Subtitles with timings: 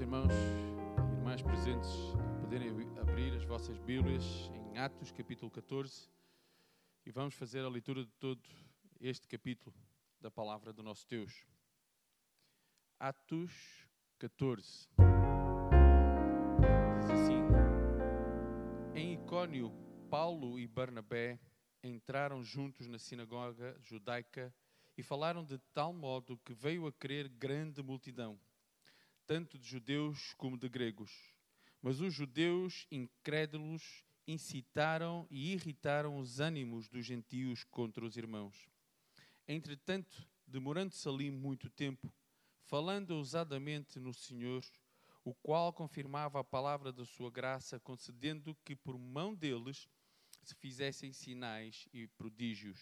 [0.00, 1.88] irmãos e irmãs presentes
[2.42, 2.68] poderem
[3.00, 6.10] abrir as vossas Bíblias em Atos, capítulo 14,
[7.06, 8.42] e vamos fazer a leitura de todo
[9.00, 9.74] este capítulo
[10.20, 11.46] da palavra do nosso Deus.
[13.00, 14.86] Atos 14.
[17.00, 17.42] Diz assim:
[18.94, 19.72] Em Icônio,
[20.10, 21.40] Paulo e Barnabé
[21.82, 24.54] entraram juntos na sinagoga judaica
[24.94, 28.38] e falaram de tal modo que veio a crer grande multidão
[29.26, 31.12] tanto de judeus como de gregos.
[31.82, 38.68] Mas os judeus incrédulos incitaram e irritaram os ânimos dos gentios contra os irmãos.
[39.46, 42.12] Entretanto, demorando-se ali muito tempo,
[42.64, 44.64] falando ousadamente no Senhor,
[45.24, 49.88] o qual confirmava a palavra da sua graça, concedendo que por mão deles
[50.42, 52.80] se fizessem sinais e prodígios.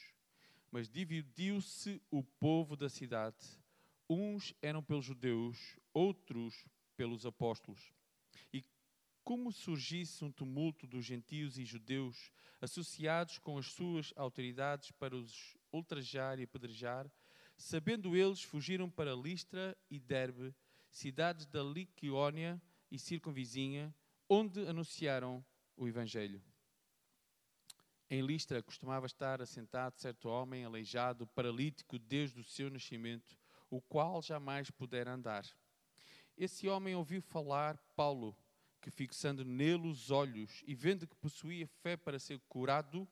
[0.71, 3.64] Mas dividiu-se o povo da cidade.
[4.09, 6.67] Uns eram pelos judeus, outros
[6.97, 7.93] pelos apóstolos.
[8.53, 8.63] E
[9.23, 15.57] como surgisse um tumulto dos gentios e judeus, associados com as suas autoridades para os
[15.73, 17.11] ultrajar e apedrejar,
[17.57, 20.55] sabendo eles, fugiram para Listra e Derbe,
[20.91, 22.61] cidades da Liquiónia
[22.91, 23.95] e circunvizinha,
[24.29, 25.45] onde anunciaram
[25.77, 26.43] o Evangelho.
[28.09, 33.37] Em Listra costumava estar assentado certo homem aleijado, paralítico desde o seu nascimento,
[33.75, 35.45] o qual jamais pudera andar.
[36.37, 38.37] Esse homem ouviu falar Paulo,
[38.81, 43.09] que fixando nele os olhos e vendo que possuía fé para ser curado,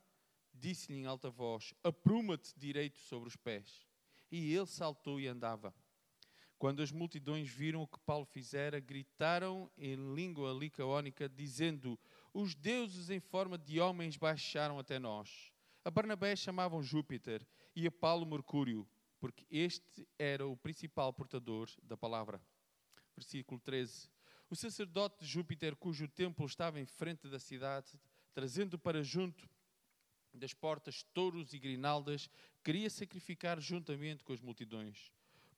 [0.55, 3.89] disse-lhe em alta voz: Apruma-te direito sobre os pés.
[4.31, 5.75] E ele saltou e andava.
[6.59, 11.99] Quando as multidões viram o que Paulo fizera, gritaram em língua licaónica, dizendo:
[12.33, 15.53] Os deuses em forma de homens baixaram até nós.
[15.85, 18.87] A Barnabé chamavam Júpiter e a Paulo Mercúrio,
[19.23, 22.43] porque este era o principal portador da palavra
[23.15, 24.11] versículo 13.
[24.51, 27.93] O sacerdote de Júpiter, cujo templo estava em frente da cidade,
[28.35, 29.49] trazendo para junto
[30.35, 32.29] das portas touros e grinaldas,
[32.65, 35.13] queria sacrificar juntamente com as multidões.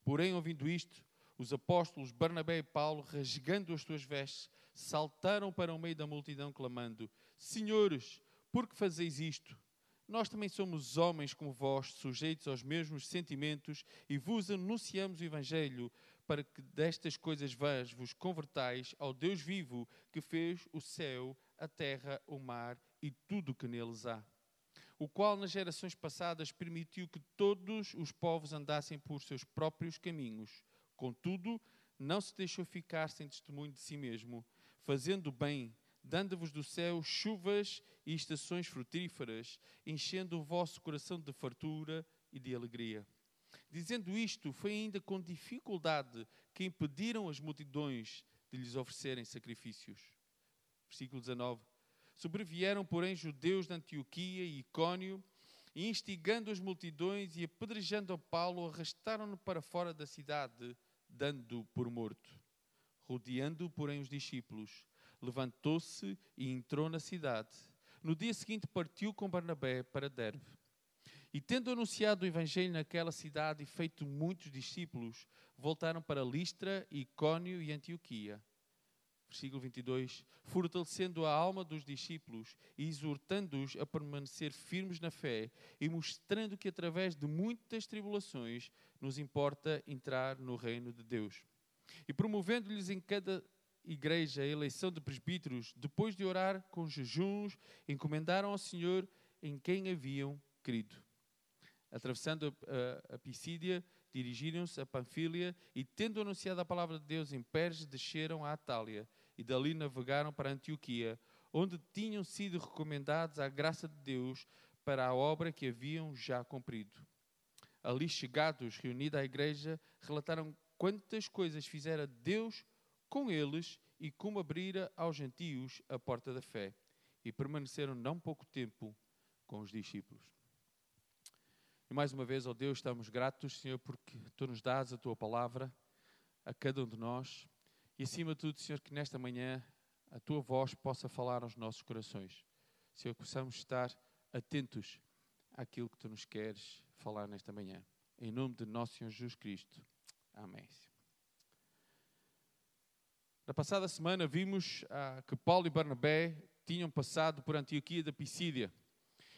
[0.05, 1.03] Porém, ouvindo isto,
[1.39, 6.53] os apóstolos Barnabé e Paulo, rasgando as suas vestes, saltaram para o meio da multidão,
[6.53, 8.21] clamando: Senhores,
[8.53, 9.59] por que fazeis isto?
[10.07, 15.91] Nós também somos homens como vós, sujeitos aos mesmos sentimentos, e vos anunciamos o Evangelho,
[16.27, 21.69] para que destas coisas vãs vos convertais ao Deus vivo que fez o céu, a
[21.69, 24.25] terra, o mar e tudo o que neles há.
[24.99, 30.63] O qual nas gerações passadas permitiu que todos os povos andassem por seus próprios caminhos.
[30.97, 31.61] Contudo,
[31.99, 34.45] não se deixou ficar sem testemunho de si mesmo,
[34.85, 42.07] fazendo bem, dando-vos do céu chuvas e estações frutíferas, enchendo o vosso coração de fartura
[42.31, 43.05] e de alegria
[43.71, 50.01] Dizendo isto, foi ainda com dificuldade que impediram as multidões de lhes oferecerem sacrifícios.
[50.89, 51.61] Versículo 19.
[52.15, 55.23] Sobrevieram, porém, judeus de Antioquia e Icônio,
[55.75, 60.77] e instigando as multidões e apedrejando a Paulo, arrastaram-no para fora da cidade,
[61.09, 62.31] dando-o por morto.
[63.09, 64.85] Rodeando, porém, os discípulos,
[65.25, 67.51] levantou-se e entrou na cidade.
[68.03, 70.45] No dia seguinte partiu com Barnabé para Derbe.
[71.33, 75.27] E tendo anunciado o Evangelho naquela cidade e feito muitos discípulos,
[75.59, 78.41] voltaram para Listra, Icônio e Antioquia.
[79.27, 80.25] Versículo 22.
[80.45, 86.69] Fortalecendo a alma dos discípulos e exortando-os a permanecer firmes na fé e mostrando que
[86.69, 88.71] através de muitas tribulações
[89.01, 91.43] nos importa entrar no reino de Deus.
[92.07, 93.43] E promovendo-lhes em cada
[93.85, 97.57] igreja a eleição de presbíteros, depois de orar com jejuns,
[97.89, 99.09] encomendaram ao Senhor
[99.43, 100.97] em quem haviam crido.
[101.91, 107.33] Atravessando a, a, a Pisídia, dirigiram-se a Panfília e, tendo anunciado a palavra de Deus
[107.33, 111.19] em Perge, desceram a Atália e dali navegaram para Antioquia,
[111.53, 114.47] onde tinham sido recomendados à graça de Deus
[114.85, 117.05] para a obra que haviam já cumprido.
[117.83, 122.65] Ali chegados, reunida a igreja, relataram quantas coisas fizera Deus
[123.15, 126.75] com eles e como abrira aos gentios a porta da fé.
[127.25, 128.93] E permaneceram não pouco tempo
[129.47, 130.21] com os discípulos.
[131.89, 134.99] E mais uma vez, ó oh Deus, estamos gratos, Senhor, porque Tu nos dás a
[134.99, 135.73] Tua palavra
[136.45, 137.47] a cada um de nós.
[137.97, 139.65] E acima de tudo, Senhor, que nesta manhã
[140.11, 142.45] a Tua voz possa falar aos nossos corações.
[142.93, 143.97] Senhor, possamos estar
[144.33, 145.01] atentos
[145.53, 147.81] àquilo que Tu nos queres falar nesta manhã.
[148.19, 149.81] Em nome de nosso Senhor Jesus Cristo.
[150.33, 150.69] Amém.
[153.47, 158.73] Na passada semana vimos ah, que Paulo e Barnabé tinham passado por Antioquia da Pisídia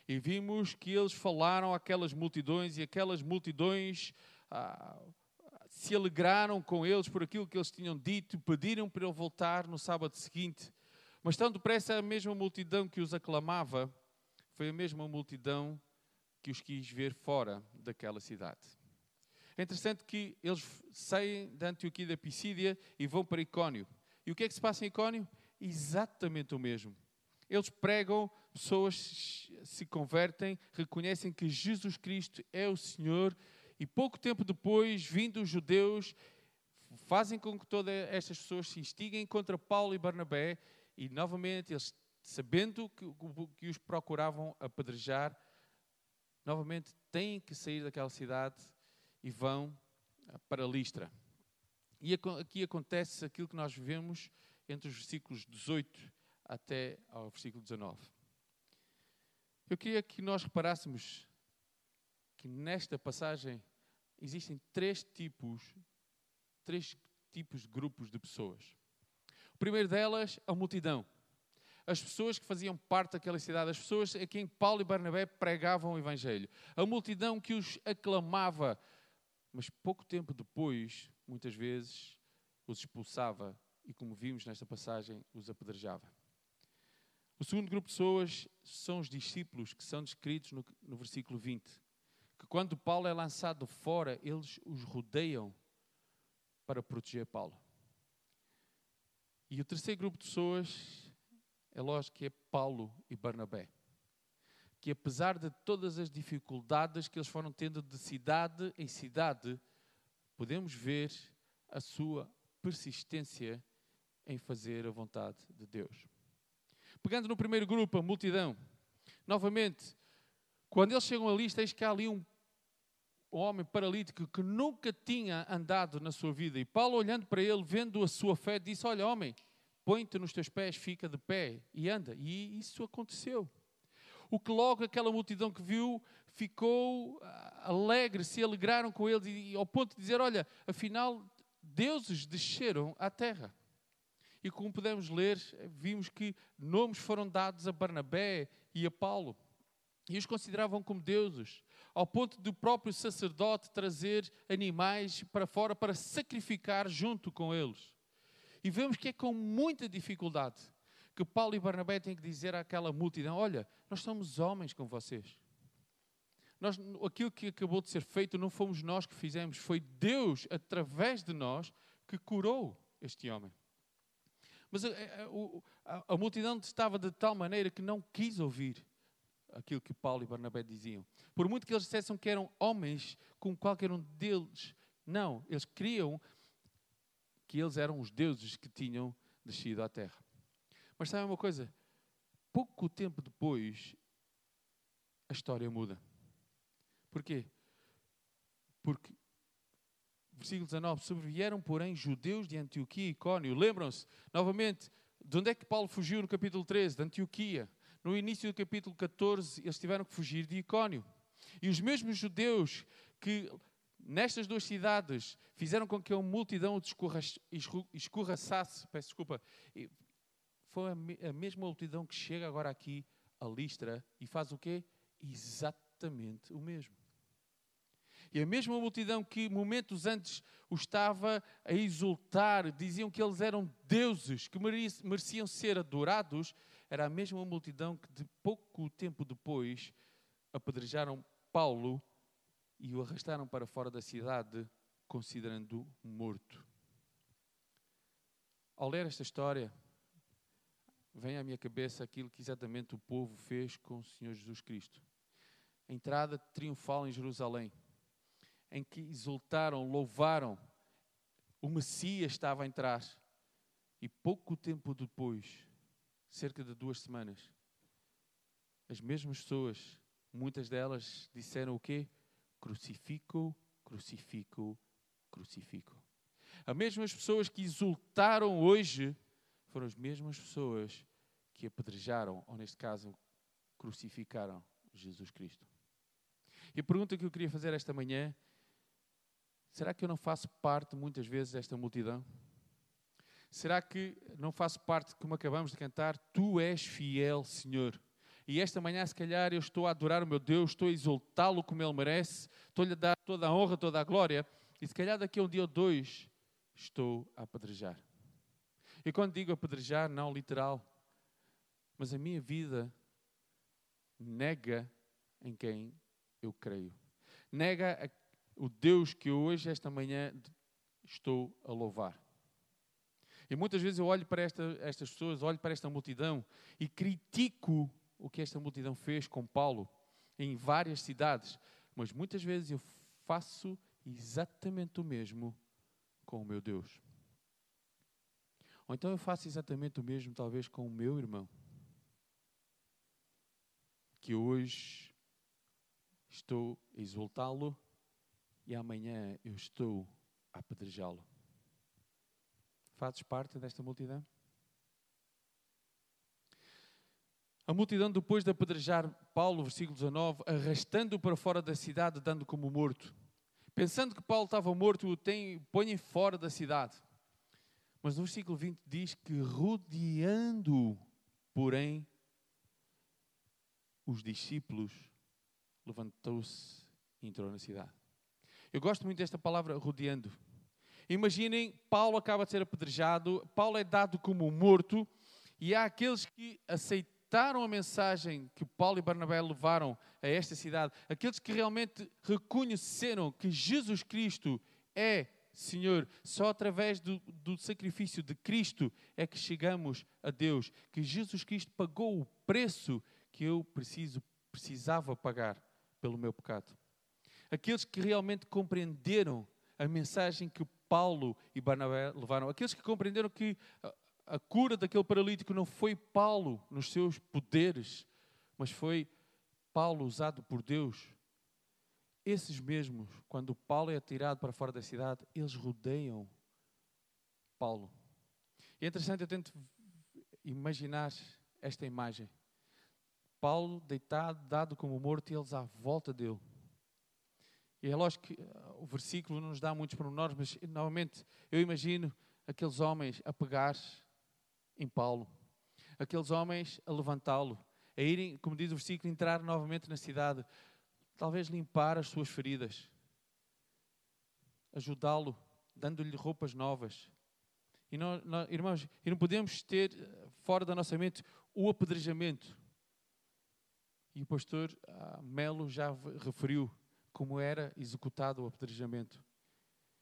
[0.06, 4.14] e vimos que eles falaram àquelas multidões e aquelas multidões
[4.48, 4.96] ah,
[5.68, 9.76] se alegraram com eles por aquilo que eles tinham dito, pediram para ele voltar no
[9.76, 10.72] sábado seguinte.
[11.20, 13.92] Mas tão depressa a mesma multidão que os aclamava
[14.52, 15.80] foi a mesma multidão
[16.40, 18.60] que os quis ver fora daquela cidade.
[19.58, 23.84] É interessante que eles saem da Antioquia da Pisídia e vão para Icónio.
[24.26, 25.26] E o que é que se passa em Icónio?
[25.60, 26.94] Exatamente o mesmo.
[27.48, 33.36] Eles pregam, pessoas se convertem, reconhecem que Jesus Cristo é o Senhor,
[33.78, 36.14] e pouco tempo depois, vindo os judeus,
[37.06, 40.58] fazem com que todas estas pessoas se instiguem contra Paulo e Barnabé,
[40.96, 43.06] e novamente eles, sabendo que,
[43.56, 45.38] que os procuravam apedrejar,
[46.44, 48.56] novamente têm que sair daquela cidade
[49.22, 49.76] e vão
[50.48, 51.10] para Listra.
[52.00, 54.30] E aqui acontece aquilo que nós vemos
[54.68, 56.12] entre os versículos 18
[56.44, 57.98] até ao versículo 19.
[59.68, 61.26] Eu queria que nós reparássemos
[62.36, 63.62] que nesta passagem
[64.20, 65.74] existem três tipos,
[66.64, 66.96] três
[67.32, 68.76] tipos de grupos de pessoas.
[69.54, 71.04] O primeiro delas, a multidão.
[71.86, 75.92] As pessoas que faziam parte daquela cidade, as pessoas a quem Paulo e Barnabé pregavam
[75.92, 76.48] o Evangelho.
[76.74, 78.78] A multidão que os aclamava,
[79.56, 82.14] mas pouco tempo depois, muitas vezes,
[82.66, 86.12] os expulsava e, como vimos nesta passagem, os apedrejava.
[87.38, 91.80] O segundo grupo de pessoas são os discípulos que são descritos no, no versículo 20.
[92.38, 95.54] Que quando Paulo é lançado fora, eles os rodeiam
[96.66, 97.58] para proteger Paulo.
[99.48, 101.10] E o terceiro grupo de pessoas
[101.72, 103.70] é lógico que é Paulo e Barnabé
[104.80, 109.60] que apesar de todas as dificuldades que eles foram tendo de cidade em cidade,
[110.36, 111.10] podemos ver
[111.68, 112.30] a sua
[112.62, 113.62] persistência
[114.26, 116.06] em fazer a vontade de Deus.
[117.02, 118.56] Pegando no primeiro grupo, a multidão,
[119.26, 119.96] novamente,
[120.68, 122.24] quando eles chegam ali, eis que há ali um
[123.30, 126.58] homem paralítico que nunca tinha andado na sua vida.
[126.58, 129.34] E Paulo, olhando para ele, vendo a sua fé, disse: Olha, homem,
[129.84, 132.14] põe-te nos teus pés, fica de pé e anda.
[132.16, 133.48] E isso aconteceu
[134.30, 139.56] o que logo aquela multidão que viu ficou ah, alegre, se alegraram com ele, e,
[139.56, 141.24] ao ponto de dizer: Olha, afinal,
[141.62, 143.54] deuses desceram à terra.
[144.42, 145.38] E como podemos ler,
[145.70, 149.36] vimos que nomes foram dados a Barnabé e a Paulo.
[150.08, 155.94] E os consideravam como deuses, ao ponto do próprio sacerdote trazer animais para fora para
[155.94, 157.92] sacrificar junto com eles.
[158.62, 160.70] E vemos que é com muita dificuldade
[161.16, 165.38] que Paulo e Barnabé têm que dizer àquela multidão: Olha, nós somos homens com vocês.
[166.60, 171.22] Nós, aquilo que acabou de ser feito não fomos nós que fizemos, foi Deus, através
[171.22, 171.72] de nós,
[172.06, 173.52] que curou este homem.
[174.70, 178.84] Mas a, a, a, a multidão estava de tal maneira que não quis ouvir
[179.52, 181.04] aquilo que Paulo e Barnabé diziam.
[181.34, 184.74] Por muito que eles dissessem que eram homens como qualquer um deles,
[185.06, 186.20] não, eles criam
[187.46, 189.14] que eles eram os deuses que tinham
[189.44, 190.25] descido à terra.
[190.98, 191.72] Mas sabe uma coisa?
[192.52, 193.94] Pouco tempo depois,
[195.28, 196.00] a história muda.
[197.10, 197.44] Porquê?
[198.82, 199.12] Porque,
[200.32, 203.54] versículo 19: Sobrevieram, porém, judeus de Antioquia e Icónio.
[203.54, 204.90] Lembram-se, novamente,
[205.24, 206.96] de onde é que Paulo fugiu no capítulo 13?
[206.96, 207.68] De Antioquia.
[208.02, 211.04] No início do capítulo 14, eles tiveram que fugir de Icónio.
[211.60, 212.86] E os mesmos judeus
[213.20, 213.50] que
[213.98, 216.80] nestas duas cidades fizeram com que a multidão
[217.92, 219.42] escorraçasse, peço desculpa,
[220.76, 223.02] foi a mesma multidão que chega agora aqui
[223.40, 224.84] a Listra e faz o quê?
[225.22, 226.94] Exatamente o mesmo.
[228.30, 233.74] E a mesma multidão que momentos antes o estava a exultar, diziam que eles eram
[233.84, 236.54] deuses, que mereciam ser adorados,
[236.90, 239.94] era a mesma multidão que de pouco tempo depois
[240.52, 242.02] apedrejaram Paulo
[242.78, 244.68] e o arrastaram para fora da cidade,
[245.08, 246.62] considerando morto.
[248.76, 249.72] Ao ler esta história,
[251.16, 255.02] vem à minha cabeça aquilo que exatamente o povo fez com o Senhor Jesus Cristo.
[255.88, 257.72] A entrada triunfal em Jerusalém,
[258.70, 260.58] em que exultaram, louvaram,
[261.60, 263.02] o Messias estava a entrar.
[264.00, 265.64] E pouco tempo depois,
[266.28, 267.50] cerca de duas semanas,
[268.88, 269.98] as mesmas pessoas,
[270.32, 272.06] muitas delas disseram o quê?
[272.60, 274.78] Crucifico, crucifico,
[275.30, 275.96] crucifico.
[276.66, 279.16] As mesmas pessoas que exultaram hoje
[279.76, 281.04] foram as mesmas pessoas
[281.52, 283.14] que apedrejaram, ou neste caso,
[283.76, 284.64] crucificaram
[284.94, 285.66] Jesus Cristo.
[286.74, 288.34] E a pergunta que eu queria fazer esta manhã:
[289.70, 292.24] será que eu não faço parte muitas vezes desta multidão?
[293.50, 298.00] Será que não faço parte, como acabamos de cantar, Tu és fiel, Senhor?
[298.48, 301.62] E esta manhã, se calhar, eu estou a adorar o meu Deus, estou a exaltá-lo
[301.62, 304.46] como ele merece, estou-lhe a dar toda a honra, toda a glória,
[304.80, 306.30] E se calhar daqui a um dia ou dois
[306.74, 308.05] estou a apedrejar.
[309.06, 310.84] E quando digo apedrejar, não literal,
[311.96, 312.92] mas a minha vida
[314.18, 314.90] nega
[315.40, 315.94] em quem
[316.42, 316.92] eu creio.
[317.52, 318.10] Nega
[318.56, 320.34] o Deus que hoje, esta manhã,
[321.04, 322.20] estou a louvar.
[323.48, 326.44] E muitas vezes eu olho para esta, estas pessoas, olho para esta multidão
[326.80, 329.88] e critico o que esta multidão fez com Paulo
[330.36, 331.60] em várias cidades,
[331.94, 332.80] mas muitas vezes eu
[333.24, 335.56] faço exatamente o mesmo
[336.24, 337.05] com o meu Deus.
[338.88, 341.48] Ou então eu faço exatamente o mesmo, talvez, com o meu irmão,
[344.20, 345.12] que hoje
[346.28, 347.76] estou a exultá-lo
[348.66, 350.06] e amanhã eu estou
[350.52, 351.24] a apedrejá-lo.
[352.94, 354.24] Fazes parte desta multidão?
[357.66, 362.70] A multidão, depois de apedrejar Paulo, versículo 19, arrastando-o para fora da cidade, dando como
[362.70, 363.12] morto.
[363.74, 365.16] Pensando que Paulo estava morto, o
[365.72, 366.96] põem fora da cidade.
[368.02, 370.98] Mas no versículo 20 diz que rodeando,
[371.52, 372.06] porém,
[374.06, 374.92] os discípulos
[375.84, 376.86] levantou-se
[377.22, 377.92] e entrou na cidade.
[378.72, 380.32] Eu gosto muito desta palavra rodeando.
[381.08, 385.06] Imaginem, Paulo acaba de ser apedrejado, Paulo é dado como morto,
[385.58, 390.92] e há aqueles que aceitaram a mensagem que Paulo e Barnabé levaram a esta cidade,
[391.08, 394.60] aqueles que realmente reconheceram que Jesus Cristo
[394.94, 395.26] é
[395.56, 401.42] Senhor, só através do, do, sacrifício de Cristo é que chegamos a Deus, que Jesus
[401.44, 404.22] Cristo pagou o preço que eu preciso,
[404.52, 405.58] precisava pagar
[405.98, 406.76] pelo meu pecado.
[407.50, 409.48] Aqueles que realmente compreenderam
[409.78, 412.50] a mensagem que Paulo e Barnabé levaram.
[412.50, 413.56] Aqueles que compreenderam que
[414.26, 418.06] a cura daquele paralítico não foi Paulo nos seus poderes,
[418.58, 419.08] mas foi
[419.72, 421.15] Paulo usado por Deus.
[422.26, 426.28] Esses mesmos, quando Paulo é atirado para fora da cidade, eles rodeiam
[427.56, 427.88] Paulo.
[428.80, 429.52] E é interessante, eu tento
[430.42, 431.12] imaginar
[431.62, 432.28] esta imagem.
[433.40, 436.40] Paulo deitado, dado como morto, e eles à volta dele.
[437.80, 441.60] E é lógico que uh, o versículo não nos dá muitos pormenores, mas novamente eu
[441.60, 442.12] imagino
[442.44, 443.76] aqueles homens a pegar
[444.76, 445.30] em Paulo,
[445.96, 447.64] aqueles homens a levantá-lo,
[447.96, 450.44] a irem, como diz o versículo, entrar novamente na cidade,
[451.16, 452.88] talvez limpar as suas feridas,
[454.72, 455.36] ajudá-lo,
[455.74, 457.10] dando-lhe roupas novas.
[457.90, 461.22] E nós, nós, irmãos, e não podemos ter uh, fora da nossa mente
[461.54, 462.56] o apedrejamento.
[464.14, 465.94] E o pastor ah, Melo já
[466.24, 466.70] referiu
[467.12, 469.22] como era executado o apedrejamento.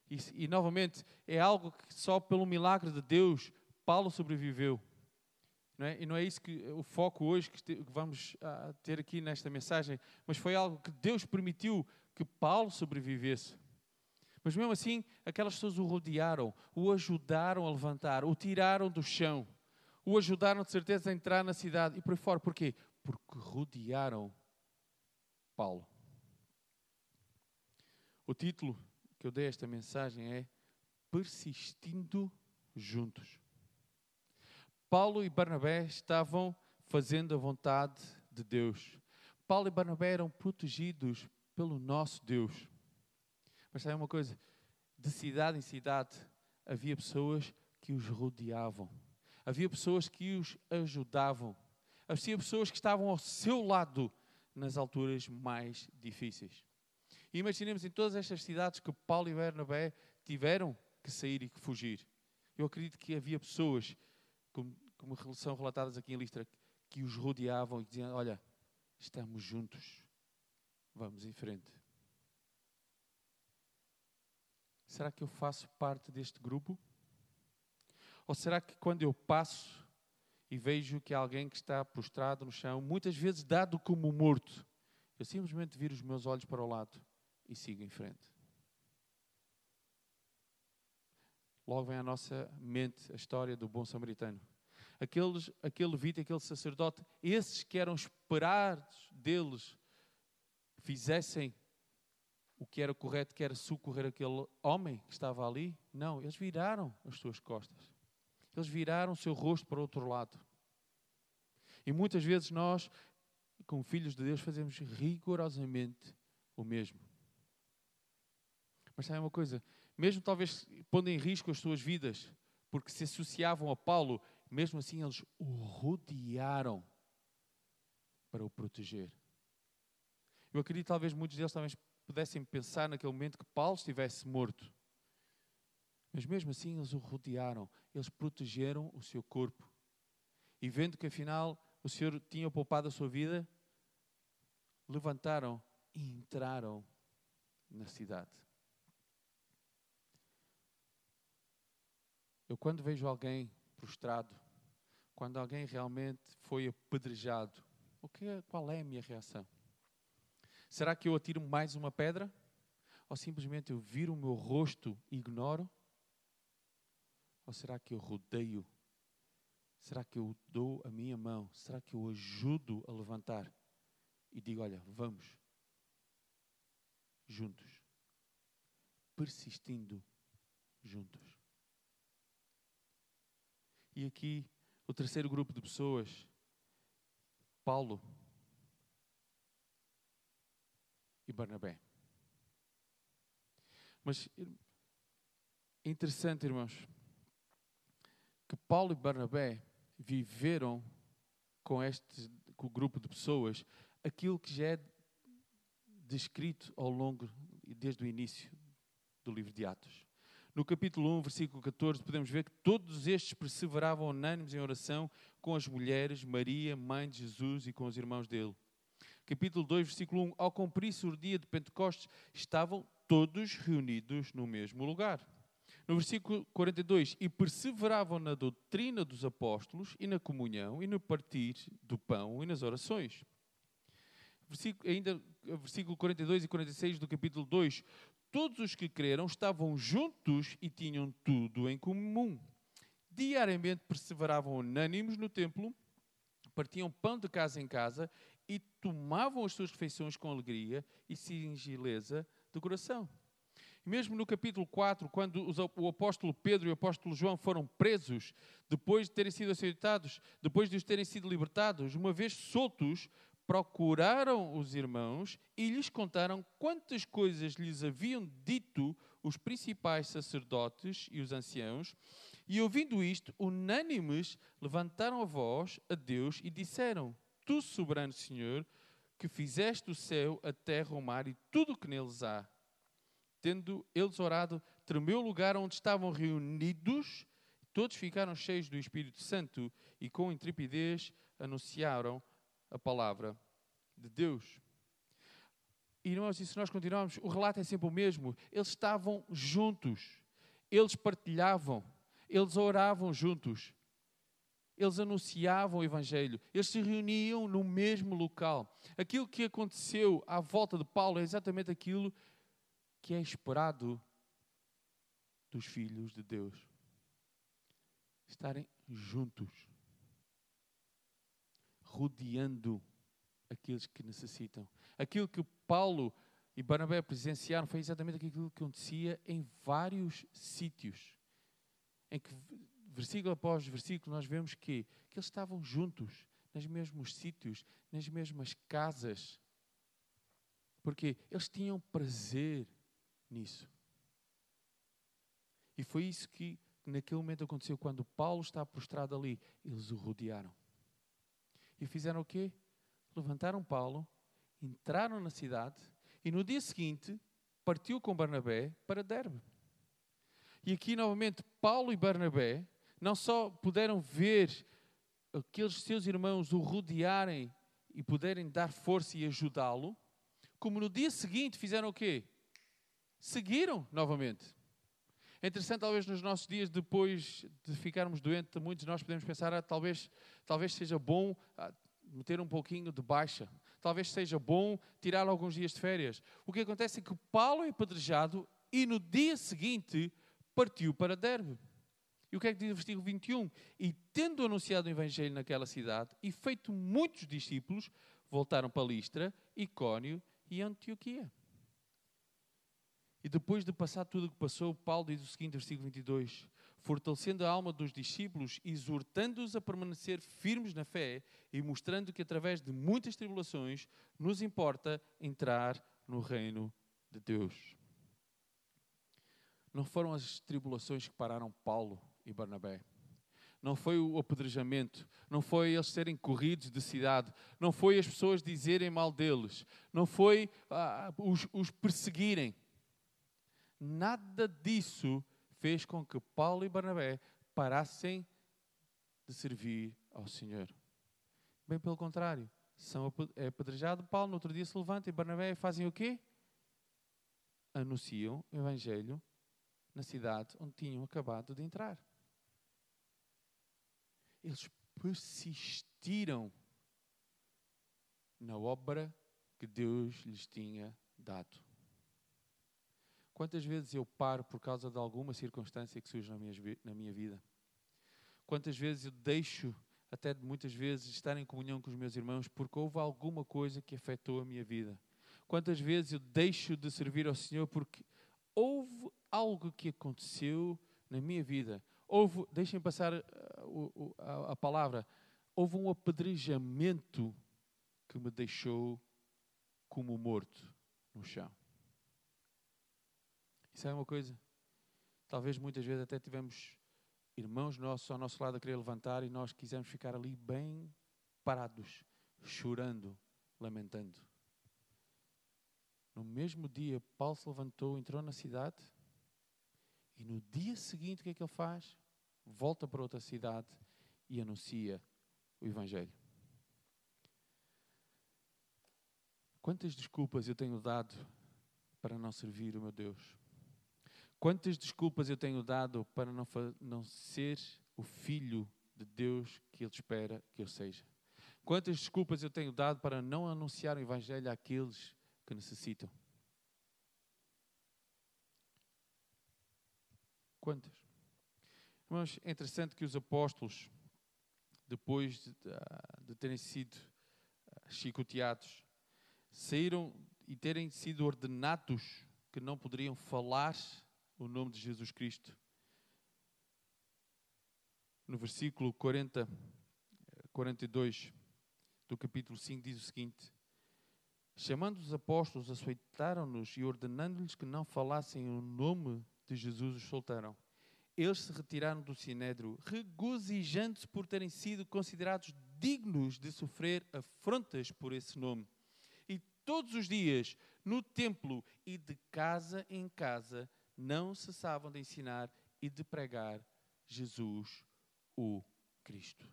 [0.08, 3.52] E, e, novamente, é algo que só pelo milagre de Deus
[3.84, 4.80] Paulo sobreviveu.
[5.76, 6.00] Não é?
[6.00, 9.50] E não é isso que o foco hoje que, que vamos uh, ter aqui nesta
[9.50, 13.56] mensagem, mas foi algo que Deus permitiu que Paulo sobrevivesse.
[14.42, 19.48] Mas mesmo assim, aquelas pessoas o rodearam, o ajudaram a levantar, o tiraram do chão,
[20.04, 22.38] o ajudaram de certeza a entrar na cidade e por aí fora.
[22.38, 22.74] Porquê?
[23.02, 24.32] Porque rodearam
[25.56, 25.88] Paulo.
[28.26, 28.78] O título
[29.18, 30.46] que eu dei a esta mensagem é
[31.10, 32.30] Persistindo
[32.76, 33.43] Juntos.
[34.88, 36.54] Paulo e Barnabé estavam
[36.86, 38.00] fazendo a vontade
[38.30, 38.98] de Deus.
[39.46, 42.68] Paulo e Barnabé eram protegidos pelo nosso Deus.
[43.72, 44.38] Mas sabe uma coisa?
[44.98, 46.16] De cidade em cidade
[46.64, 48.88] havia pessoas que os rodeavam.
[49.44, 51.56] Havia pessoas que os ajudavam.
[52.08, 54.10] Havia pessoas que estavam ao seu lado
[54.54, 56.64] nas alturas mais difíceis.
[57.32, 61.60] E imaginemos em todas estas cidades que Paulo e Bernabé tiveram que sair e que
[61.60, 62.06] fugir.
[62.56, 63.96] Eu acredito que havia pessoas,
[64.54, 66.46] como, como são relatadas aqui em Listra,
[66.88, 68.40] que os rodeavam e diziam: Olha,
[68.98, 70.02] estamos juntos,
[70.94, 71.70] vamos em frente.
[74.86, 76.78] Será que eu faço parte deste grupo?
[78.26, 79.84] Ou será que quando eu passo
[80.50, 84.64] e vejo que alguém que está prostrado no chão, muitas vezes dado como morto,
[85.18, 87.00] eu simplesmente viro os meus olhos para o lado
[87.48, 88.33] e siga em frente.
[91.66, 94.40] Logo vem à nossa mente a história do bom samaritano.
[95.00, 99.76] Aqueles, aquele levita, aquele sacerdote, esses que eram esperados deles
[100.78, 101.54] fizessem
[102.58, 106.94] o que era correto, que era socorrer aquele homem que estava ali, não, eles viraram
[107.04, 107.92] as suas costas.
[108.54, 110.38] Eles viraram o seu rosto para o outro lado.
[111.84, 112.88] E muitas vezes nós,
[113.66, 116.14] como filhos de Deus, fazemos rigorosamente
[116.56, 117.00] o mesmo.
[118.96, 119.62] Mas sabe uma coisa?
[119.96, 122.32] Mesmo talvez pondo em risco as suas vidas,
[122.70, 124.20] porque se associavam a Paulo,
[124.50, 126.84] mesmo assim eles o rodearam
[128.30, 129.10] para o proteger.
[130.52, 134.72] Eu acredito talvez muitos deles talvez pudessem pensar naquele momento que Paulo estivesse morto.
[136.12, 139.68] Mas mesmo assim eles o rodearam, eles protegeram o seu corpo.
[140.60, 143.46] E vendo que afinal o Senhor tinha poupado a sua vida,
[144.88, 145.62] levantaram
[145.94, 146.84] e entraram
[147.70, 148.43] na cidade.
[152.48, 154.34] Eu, quando vejo alguém prostrado,
[155.14, 157.62] quando alguém realmente foi apedrejado,
[158.02, 159.46] o que, é, qual é a minha reação?
[160.68, 162.30] Será que eu atiro mais uma pedra?
[163.08, 165.68] Ou simplesmente eu viro o meu rosto e ignoro?
[167.46, 168.66] Ou será que eu rodeio?
[169.80, 171.48] Será que eu dou a minha mão?
[171.52, 173.52] Será que eu ajudo a levantar?
[174.32, 175.38] E digo: olha, vamos.
[177.26, 177.82] Juntos.
[179.14, 180.02] Persistindo
[180.82, 181.33] juntos.
[183.94, 184.44] E aqui
[184.86, 186.26] o terceiro grupo de pessoas,
[187.64, 188.00] Paulo
[191.26, 191.78] e Barnabé.
[194.02, 194.28] Mas
[195.84, 196.86] é interessante, irmãos,
[198.48, 199.62] que Paulo e Barnabé
[199.98, 200.84] viveram
[201.62, 203.64] com este com o grupo de pessoas
[204.02, 204.80] aquilo que já é
[205.86, 207.28] descrito ao longo,
[207.66, 208.50] desde o início
[209.24, 210.03] do livro de Atos.
[210.54, 215.56] No capítulo 1, versículo 14, podemos ver que todos estes perseveravam unânimes em oração com
[215.56, 218.54] as mulheres, Maria, mãe de Jesus, e com os irmãos dele.
[219.26, 224.84] Capítulo 2, versículo 1: Ao cumprir-se o dia de Pentecostes, estavam todos reunidos no mesmo
[224.84, 225.26] lugar.
[225.88, 231.56] No versículo 42, e perseveravam na doutrina dos apóstolos, e na comunhão, e no partir
[231.82, 233.24] do pão, e nas orações.
[234.48, 237.82] Versículo, ainda versículo 42 e 46 do capítulo 2,
[238.34, 242.36] todos os que creram estavam juntos e tinham tudo em comum.
[243.08, 245.72] Diariamente perseveravam unânimes no templo,
[246.52, 248.10] partiam pão de casa em casa
[248.48, 253.08] e tomavam as suas refeições com alegria e singeleza de coração.
[253.86, 258.34] Mesmo no capítulo 4, quando o apóstolo Pedro e o apóstolo João foram presos,
[258.68, 263.08] depois de terem sido aceitados, depois de os terem sido libertados, uma vez soltos,
[263.46, 271.20] procuraram os irmãos e lhes contaram quantas coisas lhes haviam dito os principais sacerdotes e
[271.20, 271.94] os anciãos.
[272.46, 278.66] E ouvindo isto, unânimes levantaram a voz a Deus e disseram: Tu, soberano Senhor,
[279.18, 282.46] que fizeste o céu, a terra, o mar e tudo o que neles há.
[283.40, 287.26] Tendo eles orado, tremeu o lugar onde estavam reunidos,
[287.72, 292.22] todos ficaram cheios do Espírito Santo e com intrepidez anunciaram
[292.74, 293.38] a palavra
[293.96, 294.60] de Deus.
[296.04, 298.36] E nós, e se nós continuarmos, o relato é sempre o mesmo.
[298.50, 300.20] Eles estavam juntos,
[300.68, 301.84] eles partilhavam,
[302.28, 303.72] eles oravam juntos,
[304.76, 308.76] eles anunciavam o Evangelho, eles se reuniam no mesmo local.
[308.98, 312.12] Aquilo que aconteceu à volta de Paulo é exatamente aquilo
[313.00, 314.02] que é esperado
[315.48, 316.68] dos filhos de Deus.
[318.26, 319.73] Estarem juntos
[321.94, 322.82] rodeando
[323.48, 324.66] aqueles que necessitam.
[324.98, 326.12] Aquilo que Paulo
[326.56, 331.14] e Barnabé presenciaram foi exatamente aquilo que acontecia em vários sítios.
[332.10, 332.34] Em que,
[332.88, 338.54] versículo após versículo, nós vemos que, que eles estavam juntos, nos mesmos sítios, nas mesmas
[338.68, 339.40] casas.
[340.82, 342.68] Porque eles tinham prazer
[343.30, 343.68] nisso.
[345.76, 349.40] E foi isso que naquele momento aconteceu quando Paulo está prostrado ali.
[349.64, 350.54] Eles o rodearam.
[351.80, 352.52] E fizeram o quê?
[353.14, 354.06] Levantaram Paulo,
[354.60, 355.76] entraram na cidade
[356.24, 357.20] e no dia seguinte
[357.64, 359.42] partiu com Barnabé para Derbe.
[360.64, 362.66] E aqui novamente Paulo e Barnabé
[363.00, 364.66] não só puderam ver
[365.32, 367.52] aqueles seus irmãos o rodearem
[367.94, 369.96] e puderem dar força e ajudá-lo,
[370.58, 372.24] como no dia seguinte fizeram o quê?
[373.20, 374.54] Seguiram novamente.
[375.44, 379.52] É interessante, talvez, nos nossos dias, depois de ficarmos doentes, muitos de nós podemos pensar,
[379.52, 380.10] ah, talvez,
[380.46, 381.70] talvez seja bom ah,
[382.02, 383.46] meter um pouquinho de baixa.
[383.82, 386.22] Talvez seja bom tirar alguns dias de férias.
[386.46, 390.10] O que acontece é que Paulo é apedrejado e no dia seguinte
[390.54, 391.58] partiu para Derbe.
[392.32, 393.50] E o que é que diz o versículo 21?
[393.78, 397.90] E tendo anunciado o Evangelho naquela cidade e feito muitos discípulos,
[398.30, 401.30] voltaram para Listra, Icónio e Antioquia.
[403.24, 406.46] E depois de passar tudo o que passou, Paulo diz o seguinte, versículo 22,
[406.80, 412.60] fortalecendo a alma dos discípulos, exortando-os a permanecer firmes na fé e mostrando que através
[412.60, 416.70] de muitas tribulações nos importa entrar no reino
[417.10, 417.54] de Deus.
[419.72, 422.78] Não foram as tribulações que pararam Paulo e Barnabé.
[423.62, 428.42] não foi o apedrejamento, não foi eles serem corridos de cidade, não foi as pessoas
[428.42, 432.54] dizerem mal deles, não foi ah, os, os perseguirem.
[433.84, 435.22] Nada disso
[435.60, 437.20] fez com que Paulo e Barnabé
[437.54, 438.26] parassem
[439.26, 440.74] de servir ao Senhor.
[441.68, 445.86] Bem pelo contrário, são, é apedrejado, Paulo no outro dia se levanta e Barnabé fazem
[445.86, 446.18] o quê?
[447.74, 449.22] Anunciam o Evangelho
[449.94, 451.98] na cidade onde tinham acabado de entrar.
[454.42, 454.70] Eles
[455.00, 456.50] persistiram
[458.40, 459.14] na obra
[459.58, 461.73] que Deus lhes tinha dado.
[463.34, 467.12] Quantas vezes eu paro por causa de alguma circunstância que surge na minha, na minha
[467.12, 467.42] vida?
[468.46, 469.74] Quantas vezes eu deixo,
[470.10, 473.94] até muitas vezes, estar em comunhão com os meus irmãos porque houve alguma coisa que
[473.94, 474.98] afetou a minha vida?
[475.46, 478.02] Quantas vezes eu deixo de servir ao Senhor porque
[478.54, 480.78] houve algo que aconteceu
[481.10, 481.82] na minha vida?
[482.14, 485.06] houve, deixem passar uh, a, a palavra,
[485.54, 487.34] houve um apedrejamento
[488.08, 489.00] que me deixou
[489.88, 490.72] como morto
[491.14, 491.50] no chão.
[493.74, 494.38] Isso é uma coisa.
[495.28, 496.78] Talvez muitas vezes até tivemos
[497.36, 500.94] irmãos nossos ao nosso lado a querer levantar e nós quisemos ficar ali bem
[501.42, 502.04] parados,
[502.44, 503.18] chorando,
[503.58, 504.20] lamentando.
[506.14, 508.76] No mesmo dia, Paulo se levantou, entrou na cidade
[510.16, 511.98] e no dia seguinte, o que é que ele faz?
[512.46, 513.66] Volta para outra cidade
[514.30, 515.02] e anuncia
[515.60, 516.12] o Evangelho.
[519.60, 521.14] Quantas desculpas eu tenho dado
[522.00, 523.43] para não servir o meu Deus?
[524.38, 526.46] Quantas desculpas eu tenho dado para não,
[526.80, 527.58] não ser
[527.96, 531.04] o filho de Deus que Ele espera que eu seja?
[531.64, 535.14] Quantas desculpas eu tenho dado para não anunciar o Evangelho àqueles
[535.46, 536.10] que necessitam?
[540.60, 540.92] Quantas?
[542.08, 543.88] Mas é interessante que os apóstolos,
[544.86, 545.54] depois de,
[546.20, 546.96] de terem sido
[547.66, 548.84] ah, chicoteados,
[549.50, 550.14] saíram
[550.46, 553.74] e terem sido ordenados que não poderiam falar
[554.38, 555.56] o nome de Jesus Cristo.
[558.26, 559.46] No versículo 40,
[560.52, 561.32] 42
[562.08, 563.52] do capítulo 5 diz o seguinte:
[564.56, 570.56] Chamando os apóstolos, açoitaram-nos e ordenando-lhes que não falassem o nome de Jesus os soltaram.
[571.16, 578.12] Eles se retiraram do sinédrio, regozijando-se por terem sido considerados dignos de sofrer afrontas por
[578.12, 578.66] esse nome.
[579.28, 585.50] E todos os dias, no templo e de casa em casa, não cessavam de ensinar
[585.80, 586.60] e de pregar
[587.06, 587.84] Jesus,
[588.36, 588.62] o
[589.02, 589.48] Cristo.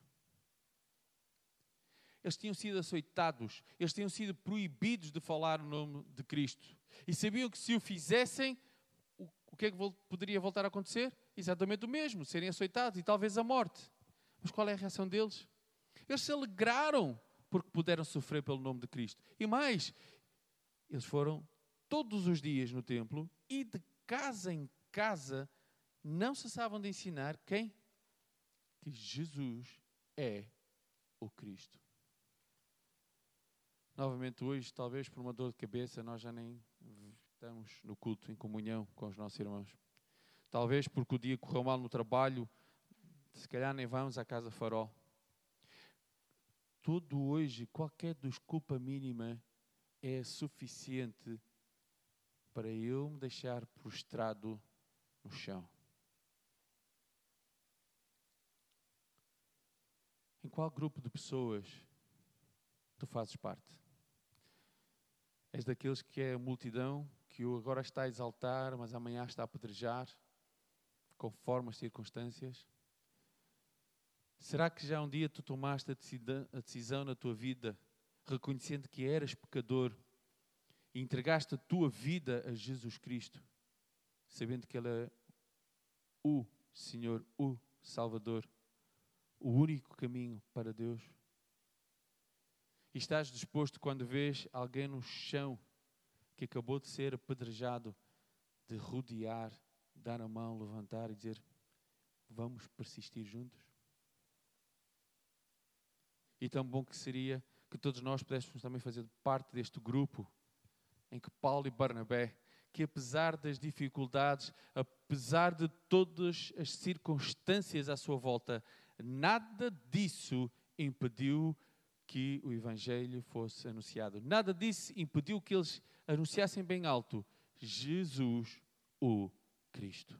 [2.23, 6.77] Eles tinham sido açoitados, eles tinham sido proibidos de falar o nome de Cristo.
[7.07, 8.57] E sabiam que se o fizessem,
[9.17, 9.77] o que é que
[10.07, 11.15] poderia voltar a acontecer?
[11.35, 13.91] Exatamente o mesmo, serem açoitados e talvez a morte.
[14.41, 15.47] Mas qual é a reação deles?
[16.07, 19.21] Eles se alegraram porque puderam sofrer pelo nome de Cristo.
[19.39, 19.93] E mais,
[20.89, 21.47] eles foram
[21.89, 25.49] todos os dias no templo e de casa em casa
[26.03, 27.73] não cessavam de ensinar quem?
[28.81, 29.81] Que Jesus
[30.17, 30.45] é
[31.17, 31.79] o Cristo.
[33.95, 36.61] Novamente hoje, talvez por uma dor de cabeça, nós já nem
[37.29, 39.73] estamos no culto em comunhão com os nossos irmãos.
[40.49, 42.49] Talvez porque o dia correu mal no trabalho,
[43.31, 44.93] se calhar nem vamos à casa farol.
[46.81, 49.41] Tudo hoje, qualquer desculpa mínima
[50.01, 51.39] é suficiente
[52.53, 54.61] para eu me deixar prostrado
[55.23, 55.67] no chão.
[60.43, 61.65] Em qual grupo de pessoas
[62.97, 63.71] tu fazes parte?
[65.53, 69.45] És daqueles que é a multidão que agora está a exaltar, mas amanhã está a
[69.45, 70.07] apedrejar,
[71.17, 72.67] conforme as circunstâncias?
[74.39, 77.77] Será que já um dia tu tomaste a decisão na tua vida,
[78.25, 79.95] reconhecendo que eras pecador,
[80.93, 83.43] e entregaste a tua vida a Jesus Cristo,
[84.27, 85.11] sabendo que Ele é
[86.23, 88.47] o Senhor, o Salvador,
[89.39, 91.01] o único caminho para Deus?
[92.93, 95.57] E estás disposto, quando vês alguém no chão,
[96.35, 97.95] que acabou de ser apedrejado,
[98.67, 99.51] de rodear,
[99.95, 101.41] dar a mão, levantar e dizer:
[102.29, 103.59] Vamos persistir juntos?
[106.39, 110.27] E tão bom que seria que todos nós pudéssemos também fazer parte deste grupo
[111.11, 112.35] em que Paulo e Barnabé,
[112.71, 118.63] que apesar das dificuldades, apesar de todas as circunstâncias à sua volta,
[119.03, 121.55] nada disso impediu
[122.07, 124.21] que o Evangelho fosse anunciado.
[124.21, 127.25] Nada disso impediu que eles anunciassem bem alto:
[127.57, 128.61] Jesus,
[128.99, 129.29] o
[129.71, 130.19] Cristo.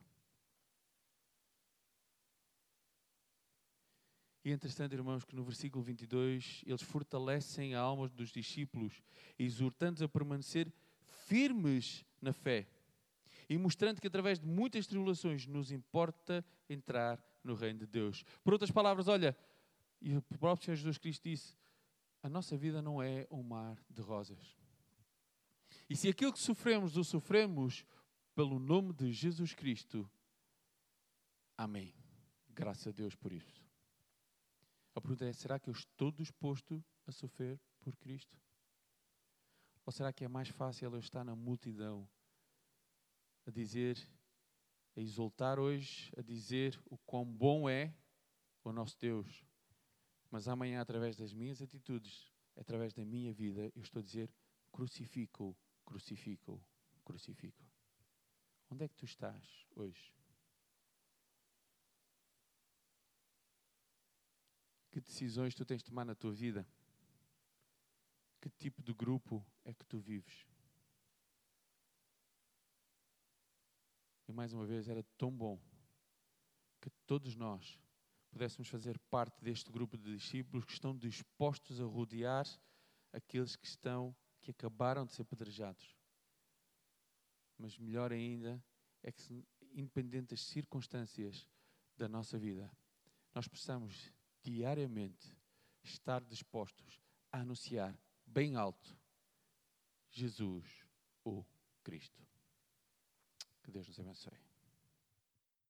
[4.43, 9.01] E interessante, irmãos, que no versículo 22 eles fortalecem a alma dos discípulos,
[9.37, 10.71] exortando-os a permanecer
[11.27, 12.67] firmes na fé
[13.47, 18.23] e mostrando que através de muitas tribulações nos importa entrar no reino de Deus.
[18.43, 19.37] Por outras palavras, olha,
[20.01, 21.55] e o próprio Senhor Jesus Cristo disse:
[22.23, 24.57] a nossa vida não é um mar de rosas.
[25.89, 27.85] E se aquilo que sofremos o sofremos
[28.33, 30.09] pelo nome de Jesus Cristo,
[31.57, 31.93] amém.
[32.49, 33.60] Graças a Deus por isso.
[34.93, 38.37] A pergunta é: será que eu estou disposto a sofrer por Cristo?
[39.85, 42.07] Ou será que é mais fácil eu estar na multidão
[43.45, 43.97] a dizer,
[44.95, 47.93] a exultar hoje, a dizer o quão bom é
[48.63, 49.43] o nosso Deus,
[50.29, 54.31] mas amanhã, através das minhas atitudes, através da minha vida, eu estou a dizer:
[54.71, 56.63] crucifico, crucifico,
[57.03, 57.65] crucifico.
[58.69, 60.20] Onde é que tu estás hoje?
[64.91, 66.67] Que decisões tu tens de tomar na tua vida?
[68.41, 70.45] Que tipo de grupo é que tu vives?
[74.27, 75.59] E mais uma vez, era tão bom
[76.81, 77.79] que todos nós
[78.31, 82.45] pudéssemos fazer parte deste grupo de discípulos que estão dispostos a rodear
[83.13, 85.95] aqueles que estão, que acabaram de ser apedrejados.
[87.57, 88.63] Mas melhor ainda
[89.03, 91.47] é que, independente das circunstâncias
[91.97, 92.71] da nossa vida,
[93.35, 94.11] nós possamos
[94.43, 95.35] diariamente
[95.83, 96.99] estar dispostos
[97.31, 98.95] a anunciar bem alto
[100.11, 100.85] Jesus,
[101.23, 101.45] o
[101.83, 102.21] Cristo.
[103.63, 104.50] Que Deus nos abençoe.